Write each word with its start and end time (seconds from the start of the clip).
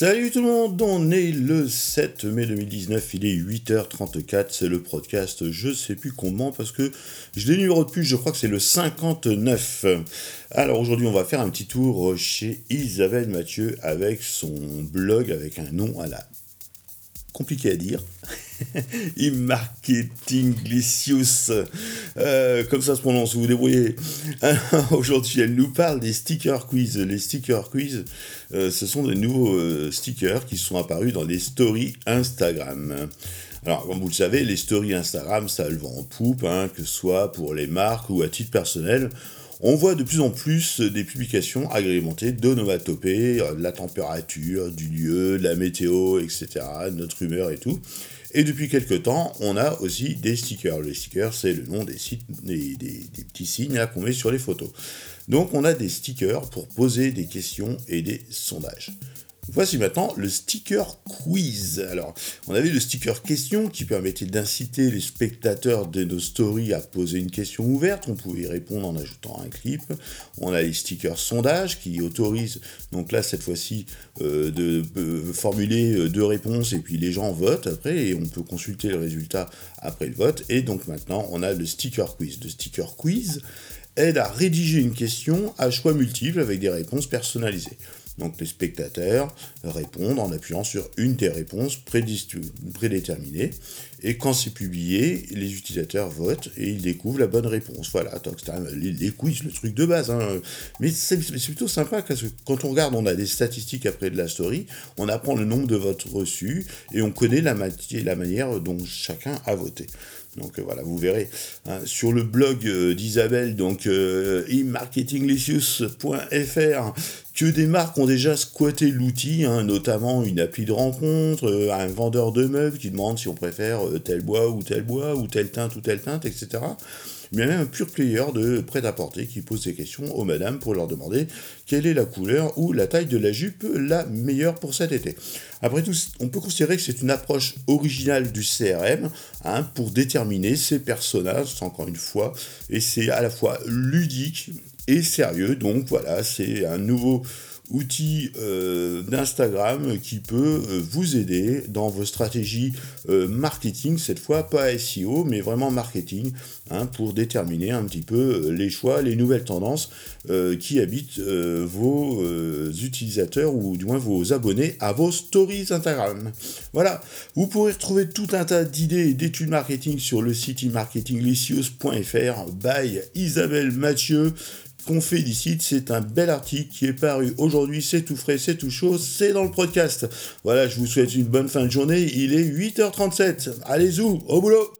Salut 0.00 0.30
tout 0.30 0.42
le 0.42 0.46
monde, 0.46 0.80
on 0.80 1.10
est 1.10 1.32
le 1.32 1.66
7 1.66 2.22
mai 2.22 2.46
2019, 2.46 3.14
il 3.14 3.26
est 3.26 3.34
8h34, 3.34 4.46
c'est 4.50 4.68
le 4.68 4.80
podcast, 4.80 5.50
je 5.50 5.74
sais 5.74 5.96
plus 5.96 6.12
comment 6.12 6.52
parce 6.52 6.70
que 6.70 6.92
je 7.36 7.50
l'ai 7.50 7.56
numéro 7.56 7.84
de 7.84 7.90
plus, 7.90 8.04
je 8.04 8.14
crois 8.14 8.30
que 8.30 8.38
c'est 8.38 8.46
le 8.46 8.60
59. 8.60 9.86
Alors 10.52 10.78
aujourd'hui 10.78 11.08
on 11.08 11.12
va 11.12 11.24
faire 11.24 11.40
un 11.40 11.50
petit 11.50 11.66
tour 11.66 12.16
chez 12.16 12.62
Isabelle 12.70 13.28
Mathieu 13.28 13.76
avec 13.82 14.22
son 14.22 14.54
blog 14.84 15.32
avec 15.32 15.58
un 15.58 15.72
nom 15.72 15.98
à 15.98 16.06
la 16.06 16.28
compliqué 17.32 17.72
à 17.72 17.76
dire. 17.76 18.00
E-marketing 19.18 20.54
euh, 22.16 22.64
comme 22.64 22.82
ça 22.82 22.94
se 22.96 23.00
prononce, 23.00 23.34
vous 23.34 23.42
vous 23.42 23.46
débrouillez. 23.46 23.96
Aujourd'hui, 24.90 25.40
elle 25.40 25.54
nous 25.54 25.68
parle 25.72 26.00
des 26.00 26.12
stickers 26.12 26.66
quiz. 26.66 26.98
Les 26.98 27.18
stickers 27.18 27.70
quiz, 27.70 28.04
euh, 28.54 28.70
ce 28.70 28.86
sont 28.86 29.06
des 29.06 29.14
nouveaux 29.14 29.54
euh, 29.54 29.90
stickers 29.90 30.44
qui 30.46 30.56
sont 30.56 30.76
apparus 30.76 31.12
dans 31.12 31.24
les 31.24 31.38
stories 31.38 31.94
Instagram. 32.06 33.08
Alors, 33.66 33.86
comme 33.86 34.00
vous 34.00 34.08
le 34.08 34.14
savez, 34.14 34.44
les 34.44 34.56
stories 34.56 34.94
Instagram, 34.94 35.48
ça 35.48 35.68
le 35.68 35.76
vend 35.76 35.96
en 35.98 36.02
poupe, 36.02 36.44
hein, 36.44 36.68
que 36.74 36.82
ce 36.82 36.92
soit 36.92 37.32
pour 37.32 37.54
les 37.54 37.66
marques 37.66 38.10
ou 38.10 38.22
à 38.22 38.28
titre 38.28 38.50
personnel. 38.50 39.10
On 39.60 39.74
voit 39.74 39.96
de 39.96 40.04
plus 40.04 40.20
en 40.20 40.30
plus 40.30 40.80
des 40.80 41.02
publications 41.02 41.68
agrémentées 41.70 42.30
d'onomatopées, 42.30 43.38
de 43.38 43.60
la 43.60 43.72
température, 43.72 44.70
du 44.70 44.88
lieu, 44.88 45.38
de 45.38 45.42
la 45.42 45.56
météo, 45.56 46.20
etc., 46.20 46.46
notre 46.92 47.22
humeur 47.22 47.50
et 47.50 47.58
tout. 47.58 47.80
Et 48.34 48.44
depuis 48.44 48.68
quelques 48.68 49.02
temps, 49.04 49.32
on 49.40 49.56
a 49.56 49.80
aussi 49.80 50.14
des 50.14 50.36
stickers. 50.36 50.80
Les 50.80 50.94
stickers, 50.94 51.34
c'est 51.34 51.54
le 51.54 51.64
nom 51.64 51.82
des, 51.82 51.98
sites, 51.98 52.22
des 52.44 52.76
petits 53.32 53.46
signes 53.46 53.84
qu'on 53.92 54.02
met 54.02 54.12
sur 54.12 54.30
les 54.30 54.38
photos. 54.38 54.70
Donc 55.28 55.52
on 55.54 55.64
a 55.64 55.74
des 55.74 55.88
stickers 55.88 56.48
pour 56.50 56.68
poser 56.68 57.10
des 57.10 57.26
questions 57.26 57.76
et 57.88 58.02
des 58.02 58.22
sondages. 58.30 58.92
Voici 59.50 59.78
maintenant 59.78 60.12
le 60.16 60.28
sticker 60.28 60.98
quiz. 61.04 61.80
Alors, 61.90 62.14
on 62.48 62.54
avait 62.54 62.68
le 62.68 62.80
sticker 62.80 63.22
question 63.22 63.68
qui 63.68 63.86
permettait 63.86 64.26
d'inciter 64.26 64.90
les 64.90 65.00
spectateurs 65.00 65.86
de 65.86 66.04
nos 66.04 66.20
stories 66.20 66.74
à 66.74 66.80
poser 66.80 67.18
une 67.18 67.30
question 67.30 67.64
ouverte. 67.64 68.08
On 68.08 68.14
pouvait 68.14 68.42
y 68.42 68.46
répondre 68.46 68.86
en 68.86 68.96
ajoutant 68.96 69.40
un 69.42 69.48
clip. 69.48 69.82
On 70.36 70.52
a 70.52 70.60
les 70.60 70.74
stickers 70.74 71.18
sondage 71.18 71.80
qui 71.80 72.02
autorisent, 72.02 72.60
donc 72.92 73.10
là, 73.10 73.22
cette 73.22 73.42
fois-ci, 73.42 73.86
euh, 74.20 74.50
de 74.50 74.82
euh, 74.98 75.32
formuler 75.32 75.94
euh, 75.94 76.10
deux 76.10 76.24
réponses 76.24 76.74
et 76.74 76.80
puis 76.80 76.98
les 76.98 77.12
gens 77.12 77.32
votent 77.32 77.68
après 77.68 78.08
et 78.08 78.14
on 78.14 78.26
peut 78.26 78.42
consulter 78.42 78.88
le 78.88 78.98
résultat 78.98 79.48
après 79.78 80.06
le 80.06 80.14
vote. 80.14 80.44
Et 80.50 80.60
donc 80.60 80.86
maintenant, 80.88 81.26
on 81.30 81.42
a 81.42 81.54
le 81.54 81.64
sticker 81.64 82.16
quiz. 82.16 82.38
Le 82.42 82.50
sticker 82.50 82.96
quiz 82.96 83.40
aide 83.96 84.18
à 84.18 84.28
rédiger 84.28 84.80
une 84.80 84.92
question 84.92 85.54
à 85.56 85.70
choix 85.70 85.94
multiples 85.94 86.40
avec 86.40 86.60
des 86.60 86.70
réponses 86.70 87.06
personnalisées. 87.06 87.78
Donc 88.18 88.40
les 88.40 88.46
spectateurs 88.46 89.34
répondent 89.64 90.18
en 90.18 90.30
appuyant 90.32 90.64
sur 90.64 90.88
une 90.96 91.14
des 91.14 91.28
réponses 91.28 91.76
prédéterminées. 91.76 93.50
Et 94.02 94.16
quand 94.16 94.32
c'est 94.32 94.54
publié, 94.54 95.26
les 95.30 95.54
utilisateurs 95.54 96.08
votent 96.08 96.50
et 96.56 96.68
ils 96.68 96.82
découvrent 96.82 97.18
la 97.18 97.26
bonne 97.26 97.46
réponse. 97.46 97.90
Voilà, 97.90 98.20
c'est 98.22 98.76
les, 98.76 98.92
les, 98.92 99.10
quiz, 99.10 99.42
le 99.42 99.50
truc 99.50 99.74
de 99.74 99.86
base. 99.86 100.10
Hein. 100.10 100.40
Mais 100.78 100.90
c'est 100.90 101.18
plutôt 101.18 101.68
sympa 101.68 102.02
parce 102.02 102.22
que 102.22 102.28
quand 102.44 102.64
on 102.64 102.70
regarde, 102.70 102.94
on 102.94 103.06
a 103.06 103.14
des 103.14 103.26
statistiques 103.26 103.86
après 103.86 104.10
de 104.10 104.16
la 104.16 104.28
story, 104.28 104.66
on 104.98 105.08
apprend 105.08 105.34
le 105.34 105.44
nombre 105.44 105.66
de 105.66 105.76
votes 105.76 106.04
reçus 106.12 106.66
et 106.92 107.02
on 107.02 107.10
connaît 107.10 107.40
la, 107.40 107.54
la 107.54 108.16
manière 108.16 108.60
dont 108.60 108.78
chacun 108.84 109.34
a 109.46 109.54
voté. 109.54 109.86
Donc 110.38 110.58
euh, 110.58 110.62
voilà, 110.62 110.82
vous 110.82 110.98
verrez 110.98 111.28
hein, 111.66 111.80
sur 111.84 112.12
le 112.12 112.22
blog 112.22 112.66
euh, 112.66 112.94
d'Isabelle, 112.94 113.56
donc 113.56 113.86
euh, 113.86 114.46
e-marketinglicious.fr, 114.48 116.94
que 117.38 117.46
des 117.46 117.66
marques 117.66 117.96
ont 117.98 118.06
déjà 118.06 118.36
squatté 118.36 118.90
l'outil, 118.90 119.44
hein, 119.44 119.62
notamment 119.62 120.24
une 120.24 120.40
appli 120.40 120.64
de 120.64 120.72
rencontre, 120.72 121.70
un 121.72 121.86
vendeur 121.86 122.32
de 122.32 122.46
meubles 122.46 122.78
qui 122.78 122.90
demande 122.90 123.16
si 123.16 123.28
on 123.28 123.34
préfère 123.34 123.80
tel 124.02 124.22
bois 124.22 124.48
ou 124.48 124.60
tel 124.64 124.82
bois, 124.82 125.14
ou 125.14 125.28
telle 125.28 125.50
teinte 125.50 125.76
ou 125.76 125.80
telle 125.80 126.00
teinte, 126.00 126.24
etc 126.24 126.58
mais 127.32 127.46
même 127.46 127.60
un 127.60 127.66
pur 127.66 127.88
player 127.88 128.24
de 128.34 128.60
prêt-à-porter 128.60 129.26
qui 129.26 129.42
pose 129.42 129.64
des 129.64 129.74
questions 129.74 130.14
aux 130.16 130.24
madames 130.24 130.58
pour 130.58 130.74
leur 130.74 130.86
demander 130.86 131.26
quelle 131.66 131.86
est 131.86 131.94
la 131.94 132.04
couleur 132.04 132.56
ou 132.58 132.72
la 132.72 132.86
taille 132.86 133.06
de 133.06 133.18
la 133.18 133.32
jupe 133.32 133.66
la 133.74 134.06
meilleure 134.06 134.54
pour 134.54 134.74
cet 134.74 134.92
été. 134.92 135.16
Après 135.62 135.82
tout, 135.82 135.94
on 136.20 136.28
peut 136.28 136.40
considérer 136.40 136.76
que 136.76 136.82
c'est 136.82 137.02
une 137.02 137.10
approche 137.10 137.56
originale 137.66 138.32
du 138.32 138.42
CRM 138.42 139.10
hein, 139.44 139.62
pour 139.74 139.90
déterminer 139.90 140.56
ces 140.56 140.78
personnages, 140.78 141.54
encore 141.60 141.88
une 141.88 141.96
fois, 141.96 142.32
et 142.70 142.80
c'est 142.80 143.10
à 143.10 143.20
la 143.20 143.30
fois 143.30 143.58
ludique 143.66 144.50
et 144.88 145.02
sérieux, 145.02 145.54
donc 145.54 145.86
voilà, 145.86 146.24
c'est 146.24 146.66
un 146.66 146.78
nouveau 146.78 147.22
outil 147.70 148.30
euh, 148.38 149.02
d'Instagram 149.02 149.98
qui 150.02 150.20
peut 150.20 150.62
euh, 150.68 150.80
vous 150.90 151.16
aider 151.16 151.62
dans 151.68 151.88
vos 151.88 152.04
stratégies 152.04 152.72
euh, 153.08 153.28
marketing, 153.28 153.98
cette 153.98 154.18
fois 154.18 154.48
pas 154.48 154.76
SEO, 154.78 155.24
mais 155.24 155.40
vraiment 155.40 155.70
marketing, 155.70 156.32
hein, 156.70 156.86
pour 156.86 157.12
déterminer 157.12 157.70
un 157.70 157.84
petit 157.84 158.00
peu 158.00 158.50
les 158.50 158.70
choix, 158.70 159.02
les 159.02 159.16
nouvelles 159.16 159.44
tendances 159.44 159.90
qui 160.60 160.78
habitent 160.78 161.20
vos 161.20 162.22
utilisateurs 162.70 163.54
ou 163.54 163.78
du 163.78 163.86
moins 163.86 163.96
vos 163.96 164.34
abonnés 164.34 164.76
à 164.78 164.92
vos 164.92 165.10
stories 165.10 165.66
Instagram. 165.70 166.32
Voilà, 166.74 167.00
vous 167.34 167.46
pourrez 167.46 167.72
retrouver 167.72 168.08
tout 168.08 168.26
un 168.32 168.44
tas 168.44 168.64
d'idées 168.64 169.08
et 169.08 169.14
d'études 169.14 169.48
marketing 169.48 169.98
sur 169.98 170.20
le 170.20 170.34
site 170.34 170.70
marketinglicious.fr 170.70 172.50
by 172.52 172.98
Isabelle 173.14 173.70
Mathieu 173.70 174.34
qu'on 174.88 175.00
félicite. 175.02 175.60
C'est 175.60 175.90
un 175.90 176.00
bel 176.00 176.30
article 176.30 176.70
qui 176.72 176.86
est 176.86 176.94
paru 176.94 177.34
aujourd'hui. 177.36 177.82
C'est 177.82 178.02
tout 178.02 178.16
frais, 178.16 178.38
c'est 178.38 178.56
tout 178.56 178.70
chaud, 178.70 178.96
c'est 178.96 179.32
dans 179.32 179.44
le 179.44 179.50
podcast. 179.50 180.08
Voilà, 180.44 180.66
je 180.66 180.78
vous 180.78 180.86
souhaite 180.86 181.14
une 181.14 181.24
bonne 181.24 181.48
fin 181.48 181.64
de 181.66 181.70
journée. 181.70 182.10
Il 182.14 182.32
est 182.32 182.44
8h37. 182.44 183.50
Allez-y, 183.66 184.00
au 184.00 184.40
boulot 184.40 184.72